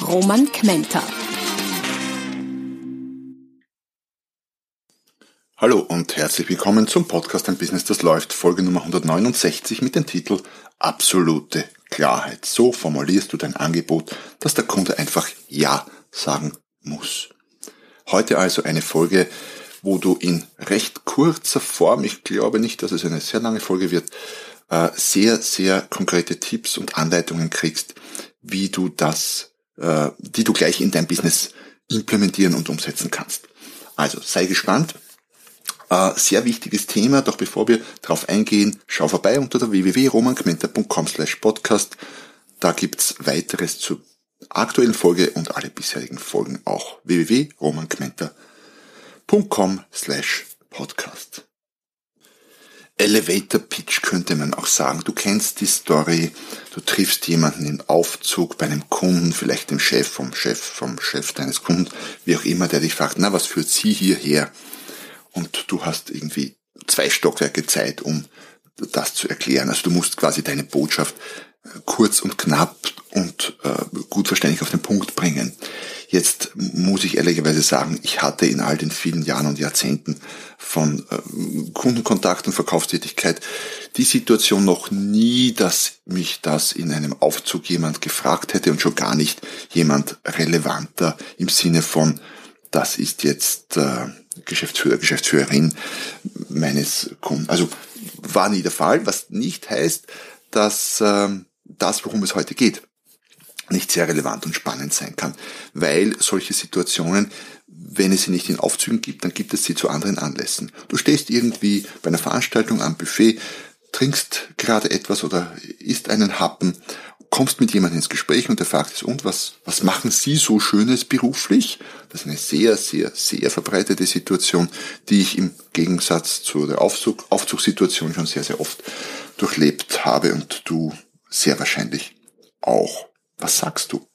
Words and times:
Roman 0.00 0.50
Kmenter. 0.50 1.02
Hallo 5.56 5.80
und 5.80 6.16
herzlich 6.16 6.48
willkommen 6.48 6.88
zum 6.88 7.06
Podcast 7.06 7.48
Ein 7.48 7.56
Business, 7.56 7.84
das 7.84 8.02
läuft, 8.02 8.32
Folge 8.32 8.62
Nummer 8.62 8.80
169 8.80 9.82
mit 9.82 9.94
dem 9.94 10.06
Titel 10.06 10.40
Absolute 10.78 11.64
Klarheit. 11.90 12.46
So 12.46 12.72
formulierst 12.72 13.32
du 13.32 13.36
dein 13.36 13.54
Angebot, 13.54 14.16
dass 14.40 14.54
der 14.54 14.64
Kunde 14.64 14.98
einfach 14.98 15.28
Ja 15.48 15.86
sagen 16.10 16.52
muss. 16.80 17.28
Heute 18.10 18.38
also 18.38 18.64
eine 18.64 18.82
Folge, 18.82 19.28
wo 19.82 19.98
du 19.98 20.16
in 20.16 20.44
recht 20.58 21.04
kurzer 21.04 21.60
Form, 21.60 22.02
ich 22.04 22.24
glaube 22.24 22.58
nicht, 22.58 22.82
dass 22.82 22.92
es 22.92 23.04
eine 23.04 23.20
sehr 23.20 23.40
lange 23.40 23.60
Folge 23.60 23.90
wird, 23.90 24.10
äh, 24.68 24.88
sehr, 24.94 25.38
sehr 25.38 25.82
konkrete 25.82 26.40
Tipps 26.40 26.78
und 26.78 26.96
Anleitungen 26.96 27.50
kriegst, 27.50 27.94
wie 28.40 28.70
du 28.70 28.88
das, 28.88 29.51
äh, 29.78 30.10
die 30.18 30.44
du 30.44 30.52
gleich 30.52 30.80
in 30.80 30.90
dein 30.90 31.06
Business 31.06 31.50
implementieren 31.90 32.54
und 32.54 32.68
umsetzen 32.68 33.10
kannst. 33.10 33.48
Also 33.96 34.20
sei 34.20 34.46
gespannt. 34.46 34.94
Äh, 35.90 36.12
sehr 36.16 36.44
wichtiges 36.44 36.86
Thema, 36.86 37.22
doch 37.22 37.36
bevor 37.36 37.68
wir 37.68 37.80
darauf 38.00 38.28
eingehen, 38.28 38.80
schau 38.86 39.08
vorbei 39.08 39.38
unter 39.38 39.58
der 39.58 39.70
www.romangmenta.com 39.70 41.06
slash 41.06 41.36
podcast. 41.36 41.96
Da 42.60 42.72
gibt's 42.72 43.14
weiteres 43.18 43.78
zur 43.78 44.00
aktuellen 44.48 44.94
Folge 44.94 45.30
und 45.30 45.54
alle 45.56 45.68
bisherigen 45.68 46.18
Folgen 46.18 46.62
auch 46.64 46.98
www.romangmenta.com 47.04 49.84
slash 49.92 50.46
podcast. 50.70 51.46
Elevator 52.98 53.60
Pitch 53.60 54.02
könnte 54.02 54.36
man 54.36 54.54
auch 54.54 54.66
sagen. 54.66 55.02
Du 55.04 55.12
kennst 55.12 55.60
die 55.60 55.66
Story, 55.66 56.32
du 56.74 56.80
triffst 56.80 57.26
jemanden 57.26 57.66
im 57.66 57.80
Aufzug 57.86 58.58
bei 58.58 58.66
einem 58.66 58.88
Kunden, 58.90 59.32
vielleicht 59.32 59.70
dem 59.70 59.78
Chef 59.78 60.06
vom 60.06 60.34
Chef, 60.34 60.60
vom 60.60 61.00
Chef 61.00 61.32
deines 61.32 61.62
Kunden, 61.62 61.88
wie 62.24 62.36
auch 62.36 62.44
immer, 62.44 62.68
der 62.68 62.80
dich 62.80 62.94
fragt, 62.94 63.18
na, 63.18 63.32
was 63.32 63.46
führt 63.46 63.68
Sie 63.68 63.92
hierher? 63.92 64.50
Und 65.32 65.64
du 65.68 65.84
hast 65.84 66.10
irgendwie 66.10 66.56
zwei 66.86 67.10
Stockwerke 67.10 67.66
Zeit, 67.66 68.02
um 68.02 68.24
das 68.92 69.14
zu 69.14 69.28
erklären. 69.28 69.68
Also 69.68 69.82
du 69.84 69.90
musst 69.90 70.16
quasi 70.16 70.42
deine 70.42 70.64
Botschaft 70.64 71.14
kurz 71.86 72.20
und 72.20 72.38
knapp 72.38 72.76
und 73.10 73.56
äh, 73.62 73.74
gut 74.10 74.28
verständlich 74.28 74.62
auf 74.62 74.70
den 74.70 74.80
Punkt 74.80 75.14
bringen. 75.14 75.52
Jetzt 76.08 76.52
muss 76.54 77.04
ich 77.04 77.16
ehrlicherweise 77.16 77.62
sagen, 77.62 77.98
ich 78.02 78.20
hatte 78.20 78.46
in 78.46 78.60
all 78.60 78.76
den 78.76 78.90
vielen 78.90 79.22
Jahren 79.22 79.46
und 79.46 79.58
Jahrzehnten 79.58 80.16
von 80.58 81.06
äh, 81.10 81.70
Kundenkontakt 81.72 82.46
und 82.46 82.52
Verkaufstätigkeit 82.52 83.40
die 83.96 84.04
Situation 84.04 84.64
noch 84.64 84.90
nie, 84.90 85.52
dass 85.52 86.00
mich 86.04 86.40
das 86.42 86.72
in 86.72 86.92
einem 86.92 87.14
Aufzug 87.20 87.68
jemand 87.70 88.00
gefragt 88.00 88.54
hätte 88.54 88.70
und 88.70 88.80
schon 88.80 88.94
gar 88.94 89.14
nicht 89.14 89.40
jemand 89.72 90.18
relevanter 90.26 91.16
im 91.38 91.48
Sinne 91.48 91.82
von, 91.82 92.20
das 92.70 92.96
ist 92.96 93.22
jetzt 93.22 93.76
äh, 93.76 94.06
Geschäftsführer, 94.44 94.96
Geschäftsführerin 94.96 95.74
meines 96.48 97.10
Kunden. 97.20 97.48
Also 97.48 97.68
war 98.16 98.48
nie 98.48 98.62
der 98.62 98.70
Fall, 98.70 99.06
was 99.06 99.30
nicht 99.30 99.68
heißt, 99.68 100.06
dass 100.50 101.00
äh, 101.00 101.28
das, 101.64 102.04
worum 102.04 102.22
es 102.22 102.34
heute 102.34 102.54
geht, 102.54 102.82
nicht 103.70 103.90
sehr 103.90 104.08
relevant 104.08 104.44
und 104.46 104.54
spannend 104.54 104.92
sein 104.92 105.16
kann, 105.16 105.34
weil 105.72 106.16
solche 106.18 106.52
Situationen, 106.52 107.30
wenn 107.66 108.12
es 108.12 108.24
sie 108.24 108.30
nicht 108.30 108.48
in 108.48 108.58
Aufzügen 108.58 109.00
gibt, 109.00 109.24
dann 109.24 109.32
gibt 109.32 109.54
es 109.54 109.64
sie 109.64 109.74
zu 109.74 109.88
anderen 109.88 110.18
Anlässen. 110.18 110.72
Du 110.88 110.96
stehst 110.96 111.30
irgendwie 111.30 111.86
bei 112.02 112.08
einer 112.08 112.18
Veranstaltung 112.18 112.82
am 112.82 112.96
Buffet, 112.96 113.38
trinkst 113.92 114.48
gerade 114.56 114.90
etwas 114.90 115.22
oder 115.22 115.54
isst 115.78 116.08
einen 116.08 116.38
Happen, 116.40 116.76
kommst 117.30 117.60
mit 117.60 117.72
jemandem 117.72 117.98
ins 117.98 118.10
Gespräch 118.10 118.50
und 118.50 118.58
der 118.58 118.66
fragt 118.66 118.94
es, 118.94 119.02
und 119.02 119.24
was, 119.24 119.54
was 119.64 119.82
machen 119.82 120.10
Sie 120.10 120.36
so 120.36 120.60
Schönes 120.60 121.06
beruflich? 121.06 121.78
Das 122.10 122.22
ist 122.22 122.26
eine 122.26 122.36
sehr, 122.36 122.76
sehr, 122.76 123.10
sehr 123.14 123.50
verbreitete 123.50 124.04
Situation, 124.06 124.68
die 125.08 125.22
ich 125.22 125.38
im 125.38 125.54
Gegensatz 125.72 126.42
zu 126.42 126.66
der 126.66 126.82
Aufzug, 126.82 127.24
Aufzugssituation 127.30 128.12
schon 128.12 128.26
sehr, 128.26 128.44
sehr 128.44 128.60
oft 128.60 128.82
durchlebt 129.38 130.04
habe 130.04 130.34
und 130.34 130.62
du 130.66 130.92
sehr 131.32 131.58
wahrscheinlich 131.58 132.14
auch. 132.60 133.08
Was 133.38 133.58
sagst 133.58 133.92
du? 133.92 134.06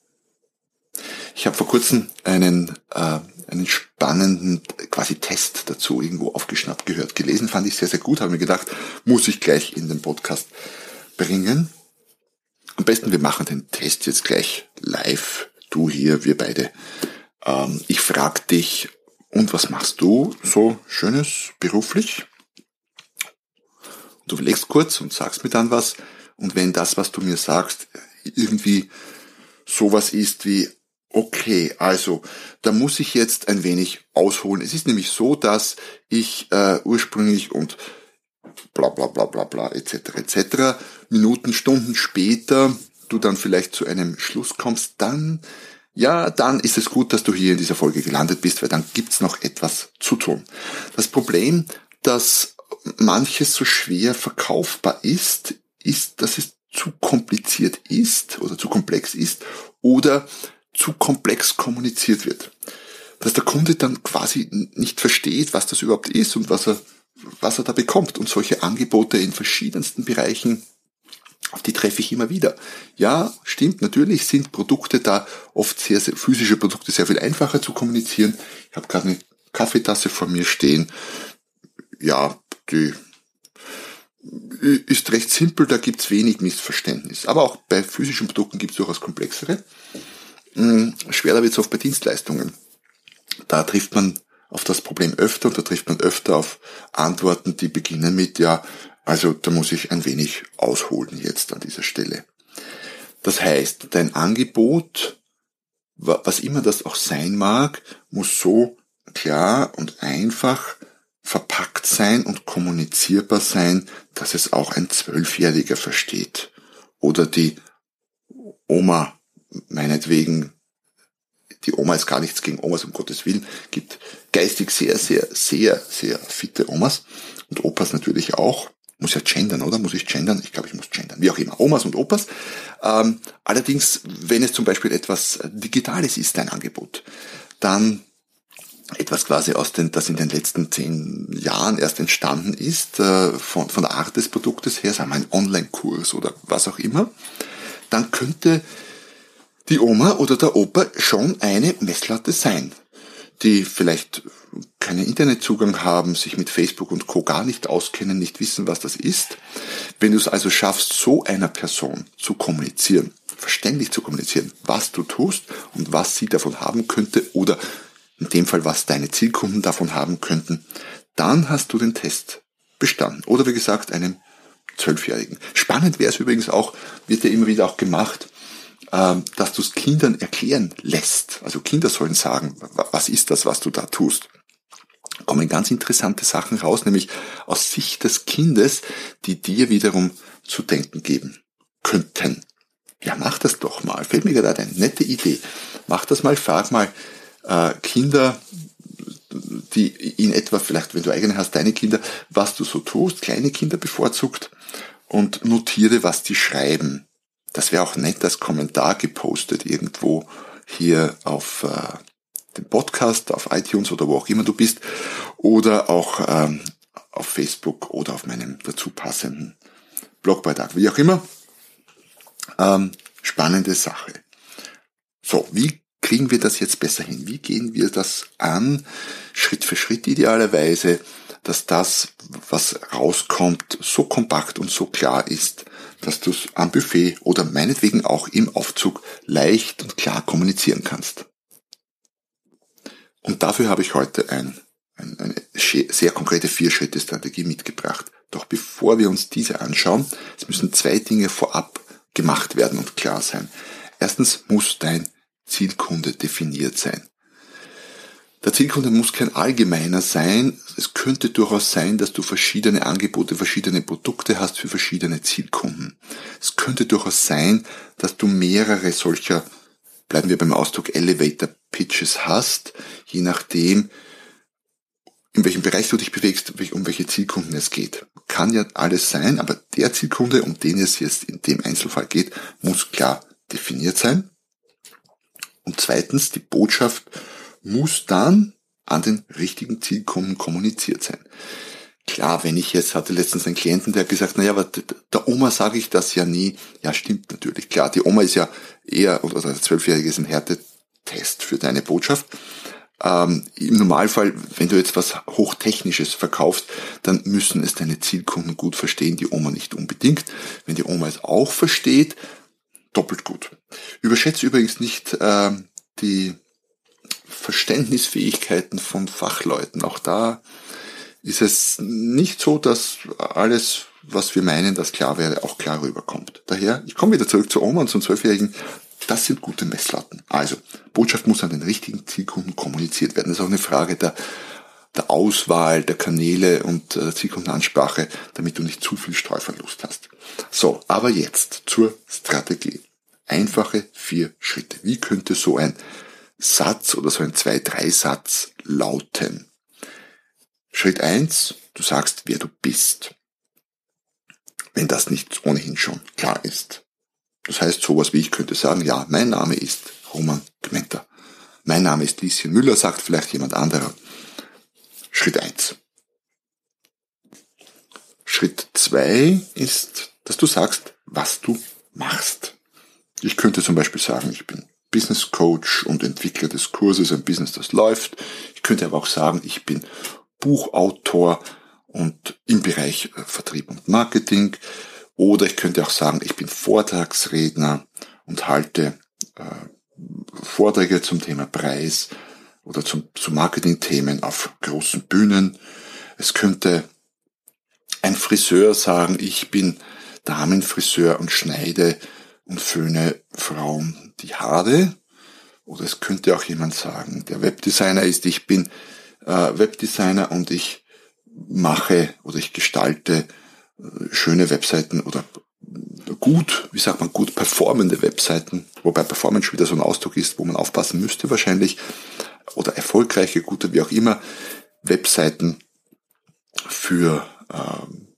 Ich 1.34 1.46
habe 1.46 1.56
vor 1.56 1.68
kurzem 1.68 2.08
einen, 2.24 2.74
äh, 2.94 3.20
einen 3.48 3.66
spannenden 3.66 4.62
quasi 4.90 5.16
Test 5.16 5.64
dazu 5.66 6.02
irgendwo 6.02 6.32
aufgeschnappt 6.32 6.86
gehört. 6.86 7.14
Gelesen 7.14 7.48
fand 7.48 7.66
ich 7.66 7.76
sehr, 7.76 7.88
sehr 7.88 8.00
gut, 8.00 8.20
habe 8.20 8.32
mir 8.32 8.38
gedacht, 8.38 8.68
muss 9.04 9.28
ich 9.28 9.40
gleich 9.40 9.76
in 9.76 9.88
den 9.88 10.02
Podcast 10.02 10.48
bringen. 11.16 11.70
Am 12.76 12.84
besten, 12.84 13.12
wir 13.12 13.18
machen 13.18 13.46
den 13.46 13.68
Test 13.68 14.06
jetzt 14.06 14.24
gleich 14.24 14.68
live. 14.80 15.50
Du 15.70 15.90
hier, 15.90 16.24
wir 16.24 16.36
beide. 16.36 16.72
Ähm, 17.44 17.82
ich 17.88 18.00
frage 18.00 18.42
dich, 18.50 18.88
und 19.30 19.52
was 19.52 19.68
machst 19.70 20.00
du 20.00 20.34
so 20.42 20.78
Schönes 20.86 21.50
beruflich? 21.60 22.26
Du 24.26 24.36
überlegst 24.36 24.68
kurz 24.68 25.00
und 25.00 25.12
sagst 25.12 25.44
mir 25.44 25.50
dann 25.50 25.70
was. 25.70 25.96
Und 26.38 26.54
wenn 26.54 26.72
das, 26.72 26.96
was 26.96 27.12
du 27.12 27.20
mir 27.20 27.36
sagst, 27.36 27.88
irgendwie 28.24 28.88
sowas 29.66 30.10
ist 30.14 30.46
wie, 30.46 30.68
okay, 31.10 31.74
also 31.78 32.22
da 32.62 32.72
muss 32.72 33.00
ich 33.00 33.14
jetzt 33.14 33.48
ein 33.48 33.64
wenig 33.64 34.06
ausholen. 34.14 34.62
Es 34.62 34.72
ist 34.72 34.86
nämlich 34.86 35.10
so, 35.10 35.34
dass 35.34 35.76
ich 36.08 36.50
äh, 36.50 36.80
ursprünglich 36.84 37.52
und 37.52 37.76
bla 38.72 38.88
bla 38.88 39.08
bla 39.08 39.26
bla 39.26 39.44
bla 39.44 39.68
etc. 39.72 39.94
etc. 40.16 40.78
Minuten, 41.10 41.52
Stunden 41.52 41.94
später 41.94 42.74
du 43.08 43.18
dann 43.18 43.36
vielleicht 43.36 43.74
zu 43.74 43.86
einem 43.86 44.18
Schluss 44.18 44.56
kommst, 44.56 44.94
dann 44.98 45.40
ja, 45.94 46.30
dann 46.30 46.60
ist 46.60 46.78
es 46.78 46.90
gut, 46.90 47.12
dass 47.12 47.24
du 47.24 47.34
hier 47.34 47.52
in 47.52 47.58
dieser 47.58 47.74
Folge 47.74 48.02
gelandet 48.02 48.40
bist, 48.40 48.62
weil 48.62 48.68
dann 48.68 48.84
gibt's 48.94 49.20
noch 49.20 49.42
etwas 49.42 49.88
zu 49.98 50.14
tun. 50.14 50.44
Das 50.94 51.08
Problem, 51.08 51.64
dass 52.04 52.54
manches 52.98 53.52
so 53.52 53.64
schwer 53.64 54.14
verkaufbar 54.14 55.00
ist, 55.02 55.54
ist, 55.88 56.20
dass 56.22 56.38
es 56.38 56.58
zu 56.72 56.92
kompliziert 57.00 57.80
ist 57.88 58.40
oder 58.40 58.58
zu 58.58 58.68
komplex 58.68 59.14
ist 59.14 59.44
oder 59.80 60.28
zu 60.74 60.92
komplex 60.92 61.56
kommuniziert 61.56 62.26
wird. 62.26 62.52
Dass 63.20 63.32
der 63.32 63.44
Kunde 63.44 63.74
dann 63.74 64.02
quasi 64.02 64.48
nicht 64.74 65.00
versteht, 65.00 65.54
was 65.54 65.66
das 65.66 65.82
überhaupt 65.82 66.08
ist 66.08 66.36
und 66.36 66.50
was 66.50 66.68
er, 66.68 66.80
was 67.40 67.58
er 67.58 67.64
da 67.64 67.72
bekommt. 67.72 68.18
Und 68.18 68.28
solche 68.28 68.62
Angebote 68.62 69.18
in 69.18 69.32
verschiedensten 69.32 70.04
Bereichen, 70.04 70.62
auf 71.50 71.62
die 71.62 71.72
treffe 71.72 72.00
ich 72.00 72.12
immer 72.12 72.30
wieder. 72.30 72.54
Ja, 72.96 73.34
stimmt, 73.42 73.80
natürlich 73.80 74.26
sind 74.26 74.52
Produkte 74.52 75.00
da 75.00 75.26
oft 75.54 75.80
sehr, 75.80 75.98
sehr 75.98 76.16
physische 76.16 76.58
Produkte 76.58 76.92
sehr 76.92 77.06
viel 77.06 77.18
einfacher 77.18 77.60
zu 77.60 77.72
kommunizieren. 77.72 78.38
Ich 78.70 78.76
habe 78.76 78.86
gerade 78.86 79.08
eine 79.08 79.18
Kaffeetasse 79.52 80.10
vor 80.10 80.28
mir 80.28 80.44
stehen. 80.44 80.92
Ja, 81.98 82.38
die 82.70 82.92
ist 84.20 85.12
recht 85.12 85.30
simpel, 85.30 85.66
da 85.66 85.76
gibt's 85.76 86.10
wenig 86.10 86.40
Missverständnis. 86.40 87.26
Aber 87.26 87.42
auch 87.42 87.56
bei 87.56 87.82
physischen 87.82 88.26
Produkten 88.26 88.58
gibt's 88.58 88.76
durchaus 88.76 89.00
komplexere. 89.00 89.62
Hm, 90.54 90.94
schwerer 91.10 91.42
wird's 91.42 91.58
oft 91.58 91.70
bei 91.70 91.78
Dienstleistungen. 91.78 92.52
Da 93.46 93.62
trifft 93.62 93.94
man 93.94 94.18
auf 94.48 94.64
das 94.64 94.80
Problem 94.80 95.14
öfter 95.14 95.48
und 95.48 95.58
da 95.58 95.62
trifft 95.62 95.88
man 95.88 96.00
öfter 96.00 96.36
auf 96.36 96.58
Antworten, 96.92 97.56
die 97.56 97.68
beginnen 97.68 98.14
mit, 98.14 98.38
ja, 98.38 98.64
also 99.04 99.32
da 99.32 99.50
muss 99.50 99.72
ich 99.72 99.92
ein 99.92 100.04
wenig 100.04 100.42
ausholen 100.56 101.18
jetzt 101.20 101.52
an 101.52 101.60
dieser 101.60 101.82
Stelle. 101.82 102.24
Das 103.22 103.40
heißt, 103.40 103.88
dein 103.90 104.14
Angebot, 104.14 105.20
was 105.96 106.40
immer 106.40 106.62
das 106.62 106.84
auch 106.84 106.94
sein 106.94 107.36
mag, 107.36 107.82
muss 108.10 108.40
so 108.40 108.76
klar 109.14 109.72
und 109.76 110.02
einfach 110.02 110.76
verpackt 111.28 111.84
sein 111.84 112.24
und 112.24 112.46
kommunizierbar 112.46 113.40
sein, 113.40 113.86
dass 114.14 114.32
es 114.32 114.54
auch 114.54 114.72
ein 114.72 114.88
Zwölfjähriger 114.88 115.76
versteht. 115.76 116.50
Oder 117.00 117.26
die 117.26 117.56
Oma, 118.66 119.12
meinetwegen, 119.68 120.54
die 121.64 121.74
Oma 121.74 121.96
ist 121.96 122.06
gar 122.06 122.20
nichts 122.20 122.40
gegen 122.40 122.60
Omas, 122.60 122.84
um 122.84 122.94
Gottes 122.94 123.26
Willen, 123.26 123.46
gibt 123.70 123.98
geistig 124.32 124.70
sehr, 124.70 124.96
sehr, 124.96 125.28
sehr, 125.30 125.78
sehr 125.78 126.18
fitte 126.18 126.70
Omas 126.70 127.04
und 127.50 127.62
Opas 127.62 127.92
natürlich 127.92 128.32
auch. 128.32 128.70
muss 128.98 129.12
ja 129.12 129.20
gendern, 129.22 129.60
oder? 129.60 129.78
Muss 129.78 129.92
ich 129.92 130.06
gendern? 130.06 130.40
Ich 130.42 130.52
glaube, 130.52 130.68
ich 130.68 130.74
muss 130.74 130.88
gendern. 130.88 131.20
Wie 131.20 131.30
auch 131.30 131.36
immer. 131.36 131.60
Omas 131.60 131.84
und 131.84 131.94
Opas. 131.94 132.26
Ähm, 132.82 133.20
allerdings, 133.44 134.00
wenn 134.04 134.42
es 134.42 134.54
zum 134.54 134.64
Beispiel 134.64 134.92
etwas 134.92 135.40
Digitales 135.44 136.16
ist, 136.16 136.38
dein 136.38 136.48
Angebot, 136.48 137.04
dann 137.60 138.02
etwas 138.96 139.26
quasi 139.26 139.52
aus 139.52 139.72
den, 139.72 139.90
das 139.90 140.08
in 140.08 140.16
den 140.16 140.30
letzten 140.30 140.72
zehn 140.72 141.28
Jahren 141.32 141.78
erst 141.78 142.00
entstanden 142.00 142.54
ist, 142.54 143.00
äh, 143.00 143.32
von, 143.32 143.68
von 143.68 143.82
der 143.82 143.92
Art 143.92 144.16
des 144.16 144.28
Produktes 144.28 144.82
her, 144.82 144.94
sagen 144.94 145.10
wir 145.10 145.16
ein 145.16 145.26
Online-Kurs 145.30 146.14
oder 146.14 146.32
was 146.44 146.68
auch 146.68 146.78
immer, 146.78 147.10
dann 147.90 148.10
könnte 148.10 148.62
die 149.68 149.78
Oma 149.78 150.12
oder 150.12 150.36
der 150.36 150.56
Opa 150.56 150.86
schon 150.96 151.36
eine 151.40 151.74
Messlatte 151.80 152.32
sein, 152.32 152.72
die 153.42 153.64
vielleicht 153.64 154.22
keinen 154.80 155.04
Internetzugang 155.04 155.84
haben, 155.84 156.14
sich 156.14 156.38
mit 156.38 156.48
Facebook 156.48 156.90
und 156.90 157.06
Co. 157.06 157.22
gar 157.22 157.44
nicht 157.44 157.66
auskennen, 157.66 158.18
nicht 158.18 158.40
wissen, 158.40 158.66
was 158.66 158.80
das 158.80 158.96
ist. 158.96 159.36
Wenn 160.00 160.12
du 160.12 160.18
es 160.18 160.28
also 160.28 160.48
schaffst, 160.48 160.94
so 160.94 161.24
einer 161.24 161.48
Person 161.48 162.06
zu 162.16 162.32
kommunizieren, 162.34 163.12
verständlich 163.36 163.90
zu 163.90 164.00
kommunizieren, 164.00 164.52
was 164.64 164.92
du 164.92 165.02
tust 165.02 165.44
und 165.74 165.92
was 165.92 166.16
sie 166.16 166.26
davon 166.26 166.60
haben 166.60 166.88
könnte 166.88 167.24
oder 167.34 167.58
in 168.18 168.28
dem 168.28 168.46
Fall, 168.46 168.64
was 168.64 168.86
deine 168.86 169.10
Zielkunden 169.10 169.62
davon 169.62 169.94
haben 169.94 170.20
könnten, 170.20 170.64
dann 171.16 171.48
hast 171.48 171.72
du 171.72 171.78
den 171.78 171.94
Test 171.94 172.42
bestanden. 172.78 173.22
Oder 173.26 173.46
wie 173.46 173.52
gesagt, 173.52 173.92
einem 173.92 174.16
Zwölfjährigen. 174.76 175.38
Spannend 175.54 175.98
wäre 175.98 176.10
es 176.10 176.20
übrigens 176.20 176.48
auch, 176.48 176.74
wird 177.06 177.24
ja 177.24 177.30
immer 177.30 177.46
wieder 177.46 177.66
auch 177.66 177.76
gemacht, 177.76 178.28
ähm, 178.92 179.24
dass 179.36 179.52
du 179.52 179.62
es 179.62 179.72
Kindern 179.72 180.20
erklären 180.20 180.74
lässt. 180.82 181.40
Also 181.42 181.60
Kinder 181.60 181.88
sollen 181.88 182.14
sagen, 182.14 182.56
was 182.92 183.08
ist 183.08 183.30
das, 183.30 183.44
was 183.44 183.60
du 183.60 183.70
da 183.70 183.86
tust. 183.86 184.28
Kommen 185.26 185.48
ganz 185.48 185.70
interessante 185.70 186.24
Sachen 186.24 186.58
raus, 186.58 186.84
nämlich 186.84 187.08
aus 187.46 187.72
Sicht 187.72 188.04
des 188.04 188.24
Kindes, 188.24 188.82
die 189.24 189.42
dir 189.42 189.68
wiederum 189.68 190.12
zu 190.44 190.62
denken 190.62 191.02
geben 191.02 191.38
könnten. 191.82 192.44
Ja, 193.02 193.16
mach 193.16 193.38
das 193.38 193.58
doch 193.58 193.84
mal. 193.84 194.04
Fällt 194.04 194.24
mir 194.24 194.32
gerade 194.32 194.62
eine 194.62 194.72
nette 194.72 195.04
Idee. 195.04 195.40
Mach 195.88 196.04
das 196.04 196.22
mal, 196.22 196.36
frag 196.36 196.70
mal 196.70 196.88
äh, 197.48 197.74
Kinder, 197.82 198.40
die 199.74 199.88
in 199.88 200.32
etwa, 200.32 200.58
vielleicht 200.58 200.94
wenn 200.94 201.02
du 201.02 201.10
eigene 201.10 201.36
hast, 201.36 201.54
deine 201.54 201.72
Kinder, 201.72 202.00
was 202.30 202.54
du 202.54 202.64
so 202.64 202.78
tust, 202.78 203.22
kleine 203.22 203.50
Kinder 203.50 203.76
bevorzugt 203.76 204.50
und 205.08 205.44
notiere, 205.44 206.02
was 206.02 206.22
die 206.22 206.34
schreiben. 206.34 207.06
Das 207.52 207.72
wäre 207.72 207.82
auch 207.82 207.96
nett 207.96 208.22
als 208.24 208.38
Kommentar 208.38 208.94
gepostet 208.94 209.66
irgendwo 209.66 210.28
hier 210.66 211.16
auf 211.24 211.64
äh, 211.64 211.98
dem 212.56 212.66
Podcast, 212.66 213.32
auf 213.32 213.48
iTunes 213.50 213.90
oder 213.90 214.06
wo 214.06 214.16
auch 214.16 214.28
immer 214.28 214.44
du 214.44 214.52
bist 214.52 214.80
oder 215.38 215.88
auch 215.88 216.20
ähm, 216.28 216.60
auf 217.10 217.26
Facebook 217.26 217.90
oder 217.90 218.14
auf 218.14 218.26
meinem 218.26 218.58
dazu 218.64 218.90
passenden 218.90 219.56
Blogbeitrag, 220.22 220.76
wie 220.76 220.88
auch 220.88 220.98
immer. 220.98 221.22
Ähm, 222.58 222.92
spannende 223.22 223.74
Sache. 223.74 224.12
So, 225.22 225.46
wie 225.52 225.80
kriegen 226.00 226.30
wir 226.30 226.40
das 226.40 226.60
jetzt 226.60 226.80
besser 226.80 227.04
hin? 227.04 227.26
Wie 227.26 227.38
gehen 227.38 227.74
wir 227.74 227.90
das 227.90 228.26
an? 228.38 228.86
Schritt 229.32 229.64
für 229.64 229.76
Schritt 229.76 230.06
idealerweise, 230.06 231.00
dass 231.42 231.66
das, 231.66 232.08
was 232.50 232.78
rauskommt, 232.92 233.78
so 233.80 234.04
kompakt 234.04 234.58
und 234.58 234.70
so 234.70 234.86
klar 234.86 235.28
ist, 235.28 235.64
dass 236.00 236.20
du 236.20 236.30
es 236.30 236.48
am 236.54 236.70
Buffet 236.70 237.16
oder 237.20 237.44
meinetwegen 237.44 238.04
auch 238.04 238.28
im 238.28 238.54
Aufzug 238.54 239.02
leicht 239.26 239.82
und 239.82 239.96
klar 239.96 240.24
kommunizieren 240.24 240.84
kannst. 240.84 241.26
Und 243.22 243.42
dafür 243.42 243.68
habe 243.68 243.82
ich 243.82 243.94
heute 243.94 244.30
ein, 244.30 244.58
ein, 244.96 245.18
eine 245.18 245.34
sehr 245.54 246.12
konkrete 246.12 246.48
Vier-Schritte-Strategie 246.48 247.44
mitgebracht. 247.44 248.06
Doch 248.30 248.44
bevor 248.44 248.98
wir 248.98 249.08
uns 249.08 249.28
diese 249.28 249.60
anschauen, 249.60 250.06
es 250.36 250.48
müssen 250.48 250.72
zwei 250.72 250.98
Dinge 250.98 251.28
vorab 251.28 251.80
gemacht 252.14 252.56
werden 252.56 252.78
und 252.78 252.96
klar 252.96 253.20
sein. 253.20 253.48
Erstens 254.00 254.44
muss 254.48 254.78
dein 254.78 255.08
Zielkunde 255.48 256.12
definiert 256.12 256.78
sein. 256.78 257.08
Der 258.44 258.52
Zielkunde 258.52 258.90
muss 258.90 259.12
kein 259.12 259.34
allgemeiner 259.34 260.00
sein. 260.00 260.60
Es 260.76 260.94
könnte 260.94 261.30
durchaus 261.30 261.72
sein, 261.72 261.98
dass 261.98 262.12
du 262.12 262.22
verschiedene 262.22 262.86
Angebote, 262.86 263.34
verschiedene 263.34 263.82
Produkte 263.82 264.38
hast 264.38 264.58
für 264.58 264.68
verschiedene 264.68 265.22
Zielkunden. 265.22 265.98
Es 266.40 266.54
könnte 266.54 266.86
durchaus 266.86 267.26
sein, 267.26 267.66
dass 267.96 268.16
du 268.16 268.28
mehrere 268.28 268.92
solcher, 268.92 269.44
bleiben 270.08 270.28
wir 270.28 270.38
beim 270.38 270.52
Ausdruck 270.52 270.94
Elevator 270.94 271.48
Pitches 271.72 272.26
hast, 272.26 272.72
je 273.06 273.22
nachdem, 273.22 273.90
in 275.32 275.44
welchem 275.44 275.62
Bereich 275.62 275.88
du 275.88 275.96
dich 275.96 276.12
bewegst, 276.12 276.52
um 276.72 276.86
welche 276.86 277.06
Zielkunden 277.06 277.54
es 277.54 277.70
geht. 277.70 278.06
Kann 278.28 278.52
ja 278.52 278.66
alles 278.74 279.10
sein, 279.10 279.40
aber 279.40 279.60
der 279.76 279.92
Zielkunde, 279.92 280.42
um 280.42 280.58
den 280.58 280.78
es 280.78 281.00
jetzt 281.00 281.24
in 281.24 281.42
dem 281.42 281.64
Einzelfall 281.64 282.06
geht, 282.06 282.32
muss 282.62 282.92
klar 282.92 283.24
definiert 283.52 283.98
sein. 283.98 284.30
Und 285.68 285.78
zweitens, 285.78 286.30
die 286.30 286.38
Botschaft 286.38 287.04
muss 287.62 288.06
dann 288.06 288.54
an 288.86 289.02
den 289.02 289.22
richtigen 289.38 289.82
Zielkunden 289.82 290.38
kommuniziert 290.38 291.02
sein. 291.02 291.18
Klar, 292.06 292.42
wenn 292.42 292.56
ich 292.56 292.72
jetzt 292.72 292.94
hatte 292.94 293.12
letztens 293.12 293.44
einen 293.44 293.54
Klienten, 293.54 293.92
der 293.92 294.00
hat 294.00 294.08
gesagt, 294.08 294.38
naja, 294.38 294.52
aber 294.52 294.64
der 295.12 295.28
Oma 295.28 295.50
sage 295.50 295.76
ich 295.76 295.90
das 295.90 296.14
ja 296.14 296.24
nie. 296.24 296.56
Ja, 296.82 296.94
stimmt 296.94 297.30
natürlich. 297.30 297.68
Klar, 297.68 297.90
die 297.90 298.02
Oma 298.02 298.22
ist 298.22 298.34
ja 298.34 298.48
eher, 298.86 299.22
oder 299.24 299.42
der 299.42 299.60
Zwölfjährige 299.60 300.08
ist 300.08 300.16
ein 300.16 300.24
Härtetest 300.24 301.42
für 301.42 301.58
deine 301.58 301.82
Botschaft. 301.82 302.24
Ähm, 303.04 303.44
Im 303.56 303.76
Normalfall, 303.76 304.32
wenn 304.56 304.70
du 304.70 304.76
jetzt 304.76 304.96
was 304.96 305.16
Hochtechnisches 305.26 306.14
verkaufst, 306.14 306.64
dann 307.02 307.20
müssen 307.26 307.62
es 307.62 307.74
deine 307.74 308.00
Zielkunden 308.00 308.56
gut 308.56 308.74
verstehen, 308.74 309.18
die 309.18 309.28
Oma 309.28 309.50
nicht 309.50 309.74
unbedingt. 309.74 310.24
Wenn 310.64 310.76
die 310.76 310.84
Oma 310.84 311.08
es 311.08 311.22
auch 311.22 311.52
versteht, 311.52 312.16
doppelt 312.92 313.24
gut. 313.24 313.50
Überschätze 314.00 314.46
übrigens 314.46 314.80
nicht 314.80 315.14
äh, 315.14 315.50
die 316.00 316.34
Verständnisfähigkeiten 317.26 318.78
von 318.78 319.08
Fachleuten. 319.08 319.82
Auch 319.82 319.98
da 319.98 320.40
ist 321.22 321.42
es 321.42 321.78
nicht 321.78 322.40
so, 322.40 322.58
dass 322.58 322.98
alles, 323.18 323.86
was 324.02 324.34
wir 324.34 324.42
meinen, 324.42 324.74
das 324.74 324.92
klar 324.92 325.18
wäre, 325.18 325.42
auch 325.44 325.58
klar 325.58 325.82
rüberkommt. 325.82 326.42
Daher, 326.46 326.82
ich 326.86 326.94
komme 326.94 327.12
wieder 327.12 327.28
zurück 327.28 327.50
zu 327.50 327.62
Oma 327.62 327.82
und 327.82 327.90
zum 327.90 328.02
Zwölfjährigen. 328.02 328.54
Das 329.06 329.26
sind 329.26 329.40
gute 329.40 329.64
Messlatten. 329.64 330.22
Also, 330.28 330.56
Botschaft 330.92 331.26
muss 331.26 331.42
an 331.42 331.50
den 331.50 331.62
richtigen 331.62 332.06
Zielkunden 332.06 332.56
kommuniziert 332.56 333.16
werden. 333.16 333.28
Das 333.28 333.38
ist 333.38 333.44
auch 333.44 333.48
eine 333.48 333.58
Frage 333.58 333.96
der, 333.96 334.14
der 334.96 335.10
Auswahl 335.10 335.82
der 335.82 335.96
Kanäle 335.96 336.62
und 336.62 336.96
äh, 336.96 337.14
Zielkundenansprache, 337.14 338.08
damit 338.34 338.58
du 338.58 338.62
nicht 338.62 338.82
zu 338.82 338.96
viel 338.96 339.14
Streuverlust 339.14 339.84
hast. 339.84 340.08
So, 340.50 340.80
aber 340.88 341.10
jetzt 341.10 341.62
zur 341.66 341.96
Strategie. 342.08 342.80
Einfache 343.26 343.86
vier 343.92 344.34
Schritte. 344.38 344.78
Wie 344.82 344.98
könnte 344.98 345.34
so 345.34 345.58
ein 345.58 345.74
Satz 346.38 346.94
oder 346.94 347.10
so 347.10 347.22
ein 347.22 347.34
Zwei-Drei-Satz 347.34 348.52
lauten? 348.64 349.50
Schritt 350.72 351.00
eins: 351.00 351.54
du 351.74 351.82
sagst, 351.82 352.22
wer 352.26 352.38
du 352.38 352.48
bist. 352.48 353.14
Wenn 354.74 354.88
das 354.88 355.10
nicht 355.10 355.44
ohnehin 355.44 355.76
schon 355.76 356.00
klar 356.16 356.44
ist. 356.44 356.84
Das 357.44 357.60
heißt, 357.60 357.82
sowas 357.82 358.12
wie 358.12 358.20
ich 358.20 358.30
könnte 358.30 358.54
sagen, 358.54 358.82
ja, 358.82 359.06
mein 359.08 359.30
Name 359.30 359.54
ist 359.54 359.92
Roman 360.12 360.42
Gmenter. 360.62 361.06
Mein 361.64 361.82
Name 361.82 362.04
ist 362.04 362.20
Lieschen 362.22 362.52
Müller, 362.52 362.76
sagt 362.76 363.02
vielleicht 363.02 363.32
jemand 363.32 363.54
anderer. 363.54 363.92
Schritt 365.10 365.38
eins. 365.40 365.76
Schritt 368.24 368.68
zwei 368.74 369.40
ist, 369.54 370.12
dass 370.24 370.36
du 370.36 370.46
sagst, 370.46 370.94
was 371.06 371.40
du 371.40 371.58
machst. 371.94 372.54
Ich 373.22 373.36
könnte 373.36 373.62
zum 373.62 373.74
Beispiel 373.74 374.00
sagen, 374.00 374.30
ich 374.30 374.46
bin 374.46 374.64
Business 374.90 375.30
Coach 375.30 375.84
und 375.84 376.02
Entwickler 376.02 376.48
des 376.48 376.72
Kurses 376.72 377.12
Ein 377.12 377.22
Business, 377.22 377.52
das 377.52 377.72
läuft. 377.72 378.16
Ich 378.54 378.62
könnte 378.62 378.84
aber 378.84 378.98
auch 378.98 379.06
sagen, 379.06 379.40
ich 379.44 379.64
bin 379.64 379.84
Buchautor 380.40 381.42
und 381.86 382.38
im 382.46 382.62
Bereich 382.62 383.10
äh, 383.16 383.22
Vertrieb 383.24 383.70
und 383.70 383.88
Marketing. 383.88 384.56
Oder 385.16 385.46
ich 385.46 385.56
könnte 385.56 385.82
auch 385.82 385.90
sagen, 385.90 386.20
ich 386.22 386.36
bin 386.36 386.46
Vortragsredner 386.46 387.86
und 388.26 388.46
halte 388.46 388.98
äh, 389.36 389.44
Vorträge 390.42 391.02
zum 391.02 391.20
Thema 391.20 391.46
Preis 391.46 392.08
oder 392.68 392.84
zum, 392.84 393.08
zu 393.14 393.32
Marketingthemen 393.32 394.22
auf 394.22 394.50
großen 394.60 395.04
Bühnen. 395.08 395.56
Es 396.18 396.34
könnte 396.34 396.84
ein 398.02 398.14
Friseur 398.14 398.74
sagen, 398.74 399.16
ich 399.18 399.50
bin 399.50 399.78
Damenfriseur 400.24 401.18
und 401.18 401.32
schneide 401.32 401.96
und 402.44 402.60
föhne 402.60 403.18
Frauen 403.32 404.12
die 404.20 404.34
Haare. 404.34 404.94
Oder 405.64 405.84
es 405.84 406.00
könnte 406.00 406.36
auch 406.36 406.44
jemand 406.44 406.74
sagen, 406.74 407.24
der 407.26 407.40
Webdesigner 407.40 408.02
ist, 408.02 408.26
ich 408.26 408.46
bin 408.46 408.68
äh, 409.24 409.58
Webdesigner 409.58 410.30
und 410.30 410.50
ich 410.50 410.84
mache 411.48 412.14
oder 412.22 412.36
ich 412.36 412.52
gestalte 412.52 413.26
äh, 413.78 413.84
schöne 414.10 414.50
Webseiten 414.50 415.00
oder 415.00 415.24
gut, 416.20 416.68
wie 416.72 416.78
sagt 416.78 417.00
man, 417.00 417.12
gut 417.12 417.34
performende 417.34 418.02
Webseiten, 418.02 418.66
wobei 418.82 419.02
Performance 419.02 419.52
wieder 419.52 419.66
so 419.66 419.74
ein 419.74 419.80
Ausdruck 419.80 420.16
ist, 420.16 420.38
wo 420.38 420.44
man 420.44 420.56
aufpassen 420.56 421.00
müsste 421.00 421.30
wahrscheinlich, 421.30 421.78
oder 422.54 422.76
erfolgreiche, 422.76 423.42
gute, 423.42 423.72
wie 423.72 423.80
auch 423.80 423.90
immer, 423.90 424.20
Webseiten 424.82 425.58
für 426.66 427.26
ähm, 427.52 428.08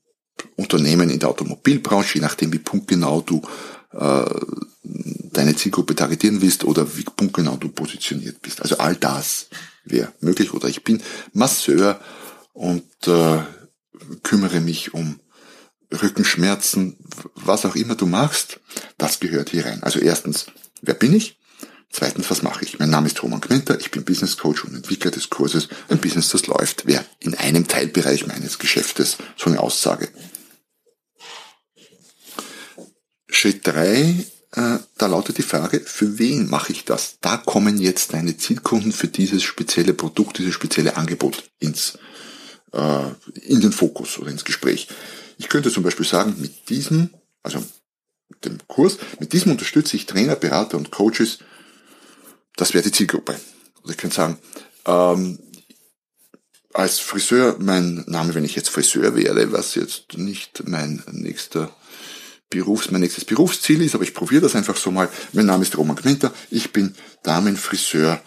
Unternehmen 0.55 1.09
in 1.09 1.19
der 1.19 1.29
Automobilbranche, 1.29 2.15
je 2.15 2.21
nachdem 2.21 2.53
wie 2.53 2.59
punktgenau 2.59 3.21
du 3.21 3.41
äh, 3.93 4.25
deine 4.83 5.55
Zielgruppe 5.55 5.95
targetieren 5.95 6.41
willst 6.41 6.63
oder 6.63 6.97
wie 6.97 7.03
punktgenau 7.03 7.57
du 7.57 7.69
positioniert 7.69 8.41
bist. 8.41 8.61
Also 8.61 8.77
all 8.77 8.95
das 8.95 9.47
wäre 9.85 10.11
möglich. 10.19 10.53
Oder 10.53 10.67
ich 10.67 10.83
bin 10.83 11.01
Masseur 11.33 11.99
und 12.53 12.85
äh, 13.07 13.39
kümmere 14.23 14.59
mich 14.59 14.93
um 14.93 15.19
Rückenschmerzen, 15.91 16.97
was 17.35 17.65
auch 17.65 17.75
immer 17.75 17.95
du 17.95 18.05
machst, 18.05 18.59
das 18.97 19.19
gehört 19.19 19.49
hier 19.49 19.65
rein. 19.65 19.83
Also 19.83 19.99
erstens, 19.99 20.45
wer 20.81 20.93
bin 20.93 21.13
ich? 21.13 21.37
Zweitens, 21.91 22.29
was 22.31 22.41
mache 22.41 22.63
ich? 22.63 22.79
Mein 22.79 22.89
Name 22.89 23.07
ist 23.07 23.21
Roman 23.21 23.41
Quenter, 23.41 23.77
ich 23.79 23.91
bin 23.91 24.05
Business 24.05 24.37
Coach 24.37 24.63
und 24.63 24.73
Entwickler 24.73 25.11
des 25.11 25.29
Kurses 25.29 25.67
Ein 25.89 25.99
Business, 25.99 26.29
das 26.29 26.47
läuft. 26.47 26.85
Wer 26.85 27.05
in 27.19 27.35
einem 27.35 27.67
Teilbereich 27.67 28.27
meines 28.27 28.59
Geschäftes 28.59 29.17
so 29.35 29.49
eine 29.49 29.59
Aussage. 29.59 30.07
Schritt 33.27 33.67
drei, 33.67 34.25
äh, 34.53 34.77
da 34.97 35.07
lautet 35.07 35.37
die 35.37 35.43
Frage, 35.43 35.81
für 35.81 36.17
wen 36.17 36.49
mache 36.49 36.71
ich 36.71 36.85
das? 36.85 37.17
Da 37.19 37.37
kommen 37.37 37.77
jetzt 37.77 38.13
deine 38.13 38.37
Zielkunden 38.37 38.93
für 38.93 39.07
dieses 39.07 39.43
spezielle 39.43 39.93
Produkt, 39.93 40.37
dieses 40.37 40.53
spezielle 40.53 40.95
Angebot 40.95 41.43
ins, 41.59 41.97
äh, 42.71 43.07
in 43.41 43.59
den 43.59 43.73
Fokus 43.73 44.17
oder 44.17 44.31
ins 44.31 44.45
Gespräch. 44.45 44.87
Ich 45.37 45.49
könnte 45.49 45.71
zum 45.71 45.83
Beispiel 45.83 46.05
sagen, 46.05 46.35
mit 46.39 46.69
diesem, 46.69 47.09
also 47.43 47.63
mit 48.29 48.45
dem 48.45 48.59
Kurs, 48.67 48.97
mit 49.19 49.33
diesem 49.33 49.51
unterstütze 49.51 49.97
ich 49.97 50.05
Trainer, 50.05 50.35
Berater 50.35 50.77
und 50.77 50.91
Coaches 50.91 51.39
das 52.55 52.73
wäre 52.73 52.83
die 52.83 52.91
Zielgruppe. 52.91 53.39
Oder 53.83 53.91
ich 53.91 53.97
könnte 53.97 54.15
sagen, 54.15 54.37
ähm, 54.85 55.39
als 56.73 56.99
Friseur, 56.99 57.57
mein 57.59 58.03
Name, 58.07 58.33
wenn 58.33 58.45
ich 58.45 58.55
jetzt 58.55 58.69
Friseur 58.69 59.15
wäre, 59.15 59.51
was 59.51 59.75
jetzt 59.75 60.17
nicht 60.17 60.63
mein 60.67 61.03
nächster 61.11 61.75
Berufs, 62.49 62.91
mein 62.91 63.01
nächstes 63.01 63.25
Berufsziel 63.25 63.81
ist, 63.81 63.95
aber 63.95 64.03
ich 64.03 64.13
probiere 64.13 64.41
das 64.41 64.55
einfach 64.55 64.77
so 64.77 64.91
mal. 64.91 65.09
Mein 65.33 65.45
Name 65.45 65.63
ist 65.63 65.77
Roman 65.77 65.95
Gminter, 65.95 66.33
ich 66.49 66.71
bin 66.71 66.95
Damenfriseur 67.23 68.21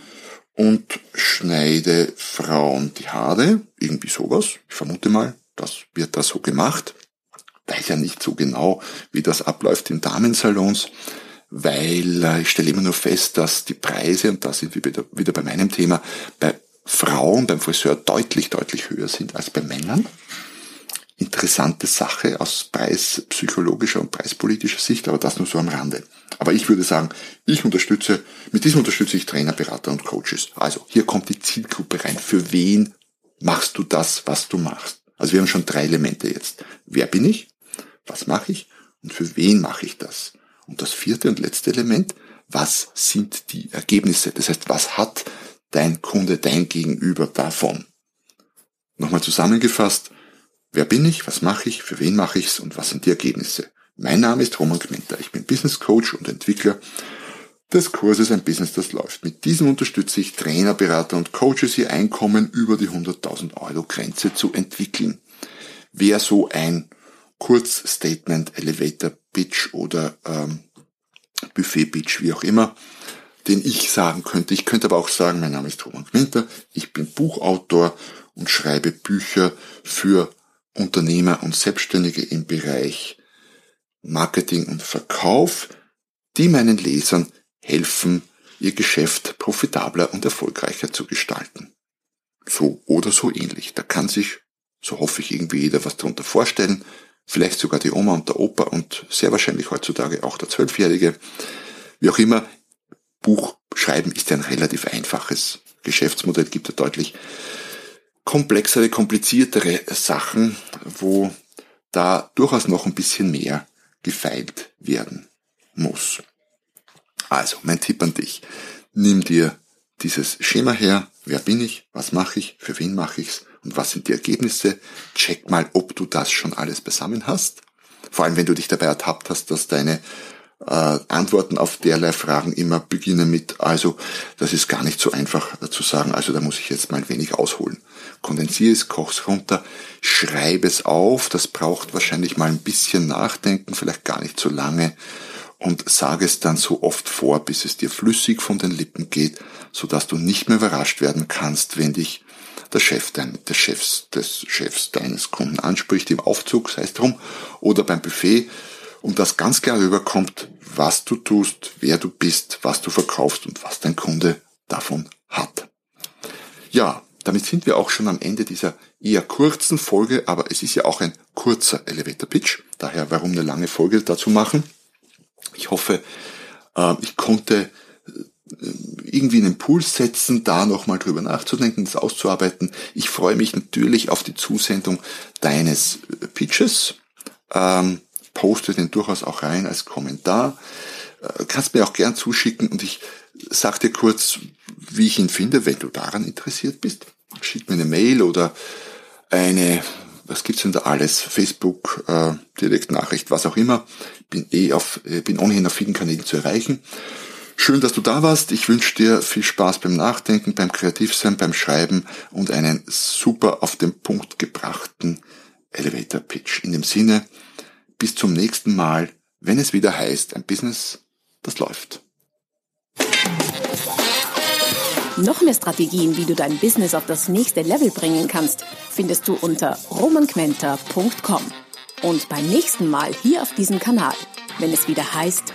und 0.54 1.00
schneide 1.14 2.12
Frauen 2.16 2.93
die 2.95 3.09
Haare, 3.09 3.61
irgendwie 3.78 4.09
sowas. 4.09 4.47
Ich 4.69 4.75
vermute 4.75 5.09
mal, 5.09 5.35
das 5.57 5.85
wird 5.95 6.16
da 6.16 6.23
so 6.23 6.38
gemacht. 6.40 6.95
Weiß 7.66 7.88
ja 7.88 7.97
nicht 7.97 8.23
so 8.23 8.35
genau, 8.35 8.83
wie 9.11 9.23
das 9.23 9.43
abläuft 9.43 9.90
in 9.90 10.00
Damensalons 10.00 10.90
weil 11.56 12.25
äh, 12.25 12.40
ich 12.40 12.50
stelle 12.50 12.70
immer 12.70 12.82
nur 12.82 12.92
fest, 12.92 13.38
dass 13.38 13.64
die 13.64 13.75
Preise, 13.75 14.28
und 14.28 14.44
da 14.44 14.52
sind 14.52 14.75
wir 14.75 14.84
wieder, 14.84 15.04
wieder 15.12 15.32
bei 15.32 15.42
meinem 15.42 15.70
Thema, 15.70 16.02
bei 16.40 16.58
Frauen 16.84 17.46
beim 17.46 17.61
Friseur 17.61 17.94
deutlich, 17.94 18.50
deutlich 18.50 18.90
höher 18.90 19.06
sind 19.06 19.37
als 19.37 19.50
bei 19.50 19.62
Männern. 19.62 20.04
Interessante 21.16 21.87
Sache 21.87 22.40
aus 22.40 22.64
preispsychologischer 22.73 24.00
und 24.00 24.11
preispolitischer 24.11 24.80
Sicht, 24.80 25.06
aber 25.06 25.18
das 25.18 25.38
nur 25.38 25.46
so 25.46 25.61
am 25.61 25.68
Rande. 25.68 26.02
Aber 26.40 26.52
ich 26.52 26.68
würde 26.68 26.82
sagen, 26.82 27.11
ich 27.46 27.64
unterstütze, 27.64 28.25
mit 28.50 28.64
diesem 28.64 28.80
unterstütze 28.80 29.16
ich 29.16 29.25
Trainer, 29.25 29.52
Berater 29.52 29.92
und 29.92 30.04
Coaches. 30.04 30.49
Also, 30.56 30.84
hier 30.88 31.06
kommt 31.06 31.28
die 31.28 31.38
Zielgruppe 31.38 32.04
rein. 32.04 32.18
Für 32.18 32.50
wen 32.50 32.94
machst 33.40 33.78
du 33.78 33.84
das, 33.84 34.25
was 34.26 34.49
du 34.49 34.58
machst? 34.58 35.02
Also 35.18 35.34
wir 35.34 35.40
haben 35.40 35.46
schon 35.46 35.64
drei 35.64 35.84
Elemente 35.84 36.28
jetzt. 36.28 36.64
Wer 36.84 37.06
bin 37.06 37.25
ich? 37.25 37.49
Was 38.06 38.26
mache 38.26 38.50
ich? 38.50 38.68
Und 39.04 39.12
für 39.12 39.37
wen 39.37 39.61
mache 39.61 39.87
ich 39.87 39.99
das? 39.99 40.32
Und 40.66 40.83
das 40.83 40.92
vierte 40.92 41.28
und 41.28 41.38
letzte 41.38 41.71
Element, 41.71 42.14
was 42.49 42.88
sind 42.94 43.52
die 43.52 43.73
Ergebnisse? 43.73 44.30
Das 44.30 44.49
heißt, 44.49 44.68
was 44.68 44.97
hat 44.97 45.25
dein 45.71 46.02
Kunde, 46.02 46.38
dein 46.38 46.68
Gegenüber 46.68 47.26
davon? 47.26 47.87
Nochmal 48.97 49.23
zusammengefasst, 49.23 50.11
wer 50.73 50.85
bin 50.85 51.04
ich, 51.04 51.26
was 51.26 51.42
mache 51.42 51.68
ich, 51.68 51.83
für 51.83 51.99
wen 52.00 52.16
mache 52.16 52.38
ich's 52.38 52.61
und 52.61 52.76
was 52.76 52.90
sind 52.90 53.06
die 53.06 53.11
Ergebnisse? 53.11 53.71
Mein 53.97 54.21
Name 54.21 54.42
ist 54.42 54.59
Roman 54.59 54.78
Gmenter, 54.78 55.18
ich 55.21 55.30
bin 55.30 55.44
Business 55.44 55.80
Coach 55.80 56.14
und 56.14 56.28
Entwickler 56.28 56.78
des 57.73 57.92
Kurses 57.92 58.30
Ein 58.30 58.44
Business, 58.44 58.73
das 58.73 58.92
läuft. 58.92 59.25
Mit 59.25 59.44
diesem 59.44 59.68
unterstütze 59.68 60.21
ich 60.21 60.35
Trainer, 60.35 60.75
Berater 60.75 61.16
und 61.16 61.33
Coaches, 61.33 61.76
ihr 61.76 61.90
Einkommen 61.90 62.50
über 62.50 62.76
die 62.76 62.88
100.000 62.88 63.56
Euro 63.56 63.83
Grenze 63.83 64.33
zu 64.33 64.52
entwickeln. 64.52 65.21
Wer 65.92 66.21
so 66.21 66.49
ein 66.49 66.88
Kurzstatement, 67.45 68.57
Elevator 68.57 69.13
Pitch 69.35 69.75
oder 69.75 70.17
ähm, 70.25 70.61
Buffet 71.53 71.85
Pitch, 71.85 72.23
wie 72.23 72.33
auch 72.33 72.43
immer, 72.43 72.75
den 73.47 73.63
ich 73.63 73.91
sagen 73.91 74.25
könnte. 74.25 74.55
Ich 74.55 74.65
könnte 74.65 74.87
aber 74.87 74.97
auch 74.97 75.11
sagen, 75.11 75.41
mein 75.41 75.53
Name 75.53 75.69
ist 75.69 75.85
Roman 75.85 76.07
Winter, 76.13 76.49
ich 76.73 76.95
bin 76.95 77.13
Buchautor 77.13 77.99
und 78.33 78.49
schreibe 78.49 78.93
Bücher 78.93 79.53
für 79.83 80.35
Unternehmer 80.73 81.43
und 81.43 81.55
Selbstständige 81.55 82.23
im 82.23 82.47
Bereich 82.47 83.19
Marketing 84.01 84.65
und 84.65 84.83
Verkauf, 84.83 85.69
die 86.39 86.49
meinen 86.49 86.79
Lesern 86.79 87.31
helfen, 87.61 88.23
ihr 88.59 88.73
Geschäft 88.73 89.39
profitabler 89.39 90.15
und 90.15 90.25
erfolgreicher 90.25 90.95
zu 90.95 91.07
gestalten. 91.07 91.75
So 92.49 92.81
oder 92.87 93.13
so 93.13 93.31
ähnlich. 93.31 93.75
Da 93.75 93.83
kann 93.83 94.09
sich, 94.09 94.39
so 94.81 94.99
hoffe 94.99 95.21
ich, 95.21 95.35
irgendwie 95.35 95.59
jeder 95.59 95.85
was 95.85 95.99
darunter 95.99 96.25
vorstellen 96.25 96.87
vielleicht 97.26 97.59
sogar 97.59 97.81
die 97.81 97.93
Oma 97.93 98.14
und 98.14 98.28
der 98.28 98.38
Opa 98.38 98.64
und 98.64 99.07
sehr 99.11 99.33
wahrscheinlich 99.33 99.71
heutzutage 99.71 100.23
auch 100.23 100.38
der 100.38 100.49
Zwölfjährige. 100.49 101.14
Wie 102.00 102.11
auch 102.11 102.19
immer, 102.19 102.47
Buch 103.23 103.57
schreiben 103.75 104.12
ist 104.12 104.31
ein 104.33 104.43
relativ 104.43 104.87
einfaches 104.87 105.61
Geschäftsmodell, 105.83 106.45
gibt 106.45 106.69
ja 106.69 106.75
deutlich 106.75 107.14
komplexere, 108.25 108.88
kompliziertere 108.88 109.81
Sachen, 109.88 110.57
wo 110.85 111.35
da 111.93 112.31
durchaus 112.35 112.69
noch 112.69 112.87
ein 112.87 112.95
bisschen 112.95 113.31
mehr 113.31 113.66
gefeilt 114.02 114.71
werden 114.78 115.28
muss. 115.75 116.23
Also, 117.28 117.59
mein 117.62 117.81
Tipp 117.81 118.02
an 118.02 118.14
dich. 118.14 118.43
Nimm 118.93 119.23
dir 119.23 119.59
dieses 120.02 120.37
Schema 120.40 120.73
her. 120.73 121.11
Wer 121.25 121.38
bin 121.38 121.61
ich? 121.61 121.88
Was 121.93 122.12
mache 122.12 122.38
ich? 122.38 122.57
Für 122.59 122.78
wen 122.78 122.95
mache 122.95 123.23
ich's? 123.23 123.45
Und 123.64 123.76
was 123.76 123.90
sind 123.90 124.09
die 124.09 124.12
Ergebnisse. 124.12 124.78
Check 125.14 125.50
mal, 125.50 125.68
ob 125.73 125.97
du 125.97 126.06
das 126.06 126.30
schon 126.30 126.52
alles 126.54 126.80
beisammen 126.80 127.26
hast. 127.26 127.62
Vor 128.11 128.25
allem, 128.25 128.37
wenn 128.37 128.47
du 128.47 128.54
dich 128.54 128.68
dabei 128.68 128.87
ertappt 128.87 129.30
hast, 129.30 129.50
dass 129.50 129.66
deine 129.66 130.00
äh, 130.66 130.99
Antworten 131.09 131.59
auf 131.59 131.78
derlei 131.78 132.12
Fragen 132.12 132.52
immer 132.52 132.80
beginnen 132.80 133.30
mit, 133.30 133.61
also 133.61 133.97
das 134.38 134.52
ist 134.52 134.68
gar 134.68 134.85
nicht 134.85 135.00
so 135.00 135.12
einfach 135.12 135.59
zu 135.71 135.83
sagen, 135.83 136.14
also 136.14 136.33
da 136.33 136.40
muss 136.40 136.59
ich 136.59 136.71
jetzt 136.71 136.90
mal 136.90 136.99
ein 136.99 137.09
wenig 137.09 137.35
ausholen. 137.35 137.83
Kondensiere 138.23 138.73
es, 138.73 138.88
koch's 138.88 139.26
runter, 139.26 139.64
schreibe 140.00 140.66
es 140.66 140.85
auf, 140.85 141.28
das 141.28 141.49
braucht 141.49 141.92
wahrscheinlich 141.92 142.37
mal 142.37 142.49
ein 142.49 142.59
bisschen 142.59 143.09
Nachdenken, 143.09 143.75
vielleicht 143.75 144.04
gar 144.04 144.23
nicht 144.23 144.38
so 144.38 144.49
lange 144.49 144.97
und 145.59 145.88
sage 145.88 146.25
es 146.25 146.40
dann 146.40 146.56
so 146.56 146.83
oft 146.83 147.09
vor, 147.09 147.44
bis 147.44 147.64
es 147.64 147.76
dir 147.76 147.90
flüssig 147.90 148.42
von 148.42 148.59
den 148.59 148.71
Lippen 148.71 149.11
geht, 149.11 149.38
so 149.73 149.87
dass 149.87 150.06
du 150.06 150.16
nicht 150.16 150.49
mehr 150.49 150.59
überrascht 150.59 151.00
werden 151.00 151.26
kannst, 151.28 151.78
wenn 151.78 151.92
dich 151.92 152.24
der 152.75 152.81
Chef 152.81 153.12
dein, 153.12 153.38
Chefs, 153.52 154.09
des 154.11 154.45
Chefs 154.49 154.90
deines 154.90 155.31
Kunden 155.31 155.61
anspricht 155.61 156.11
im 156.11 156.21
Aufzug, 156.21 156.71
sei 156.71 156.83
es 156.83 156.93
drum, 156.93 157.19
oder 157.61 157.85
beim 157.85 158.02
Buffet, 158.02 158.50
und 159.00 159.19
das 159.19 159.37
ganz 159.37 159.61
klar 159.61 159.78
rüberkommt, 159.78 160.49
was 160.76 161.04
du 161.04 161.16
tust, 161.16 161.73
wer 161.81 161.99
du 161.99 162.09
bist, 162.09 162.61
was 162.62 162.81
du 162.81 162.90
verkaufst 162.90 163.47
und 163.47 163.62
was 163.62 163.81
dein 163.81 163.97
Kunde 163.97 164.40
davon 164.66 165.09
hat. 165.28 165.69
Ja, 166.71 167.02
damit 167.23 167.45
sind 167.45 167.66
wir 167.66 167.76
auch 167.76 167.90
schon 167.90 168.09
am 168.09 168.19
Ende 168.21 168.45
dieser 168.45 168.75
eher 169.00 169.23
kurzen 169.23 169.78
Folge, 169.78 170.25
aber 170.26 170.50
es 170.50 170.62
ist 170.62 170.75
ja 170.75 170.87
auch 170.87 171.00
ein 171.00 171.12
kurzer 171.35 171.83
Elevator 171.87 172.28
Pitch, 172.28 172.62
daher 172.78 173.11
warum 173.11 173.33
eine 173.33 173.43
lange 173.43 173.69
Folge 173.69 174.00
dazu 174.02 174.31
machen. 174.31 174.64
Ich 175.54 175.71
hoffe, 175.71 176.02
äh, 176.75 176.95
ich 177.02 177.16
konnte 177.16 177.71
irgendwie 179.05 179.39
einen 179.39 179.53
Impuls 179.53 179.95
setzen, 179.95 180.45
da 180.45 180.67
nochmal 180.67 180.99
drüber 180.99 181.23
nachzudenken, 181.23 181.85
das 181.85 181.97
auszuarbeiten. 181.97 182.73
Ich 182.95 183.09
freue 183.09 183.37
mich 183.37 183.55
natürlich 183.55 184.11
auf 184.11 184.23
die 184.23 184.35
Zusendung 184.35 184.99
deines 185.41 186.01
Pitches. 186.35 186.97
Ähm, 187.53 188.01
poste 188.35 188.75
den 188.75 188.91
durchaus 188.91 189.23
auch 189.23 189.43
rein 189.43 189.67
als 189.67 189.85
Kommentar. 189.85 190.59
Äh, 191.23 191.45
kannst 191.47 191.75
mir 191.75 191.85
auch 191.85 191.93
gern 191.93 192.17
zuschicken 192.17 192.69
und 192.69 192.83
ich 192.83 193.01
sag 193.51 193.79
dir 193.79 193.91
kurz, 193.91 194.41
wie 194.77 195.07
ich 195.07 195.19
ihn 195.19 195.29
finde, 195.29 195.65
wenn 195.67 195.79
du 195.79 195.89
daran 195.89 196.25
interessiert 196.25 196.81
bist. 196.81 197.07
Schick 197.41 197.69
mir 197.69 197.75
eine 197.75 197.85
Mail 197.85 198.23
oder 198.23 198.55
eine, 199.31 199.83
was 200.25 200.45
gibt's 200.45 200.63
denn 200.63 200.73
da 200.73 200.81
alles? 200.81 201.21
Facebook, 201.21 202.05
äh, 202.07 202.33
Direktnachricht, 202.61 203.31
was 203.31 203.47
auch 203.47 203.57
immer. 203.57 203.87
Bin 204.31 204.47
eh 204.51 204.73
auf, 204.73 205.01
äh, 205.05 205.21
bin 205.21 205.39
ohnehin 205.39 205.67
auf 205.67 205.73
vielen 205.73 205.95
Kanälen 205.95 206.25
zu 206.25 206.37
erreichen. 206.37 206.81
Schön, 207.56 207.80
dass 207.80 207.92
du 207.92 208.00
da 208.00 208.23
warst. 208.23 208.52
Ich 208.52 208.68
wünsche 208.68 208.94
dir 208.94 209.23
viel 209.23 209.42
Spaß 209.42 209.78
beim 209.78 209.96
Nachdenken, 209.96 210.54
beim 210.54 210.70
Kreativsein, 210.70 211.37
beim 211.37 211.52
Schreiben 211.52 212.04
und 212.30 212.50
einen 212.50 212.82
super 212.87 213.62
auf 213.62 213.76
den 213.76 213.99
Punkt 214.00 214.38
gebrachten 214.38 215.20
Elevator 215.70 216.20
Pitch. 216.20 216.62
In 216.64 216.73
dem 216.73 216.82
Sinne, 216.82 217.25
bis 217.99 218.14
zum 218.14 218.32
nächsten 218.32 218.75
Mal, 218.75 219.11
wenn 219.40 219.58
es 219.58 219.73
wieder 219.73 219.96
heißt, 219.96 220.37
ein 220.37 220.42
Business, 220.42 221.04
das 221.42 221.58
läuft. 221.58 222.00
Noch 225.16 225.42
mehr 225.42 225.54
Strategien, 225.54 226.16
wie 226.16 226.25
du 226.25 226.34
dein 226.34 226.58
Business 226.58 226.94
auf 226.94 227.06
das 227.06 227.28
nächste 227.28 227.62
Level 227.62 227.90
bringen 227.90 228.26
kannst, 228.26 228.64
findest 228.90 229.28
du 229.28 229.34
unter 229.34 229.78
romanquenter.com. 229.90 231.42
und 232.02 232.28
beim 232.28 232.46
nächsten 232.49 232.90
Mal 232.90 233.14
hier 233.23 233.42
auf 233.42 233.54
diesem 233.54 233.78
Kanal, 233.78 234.14
wenn 234.58 234.73
es 234.73 234.88
wieder 234.88 235.14
heißt, 235.14 235.54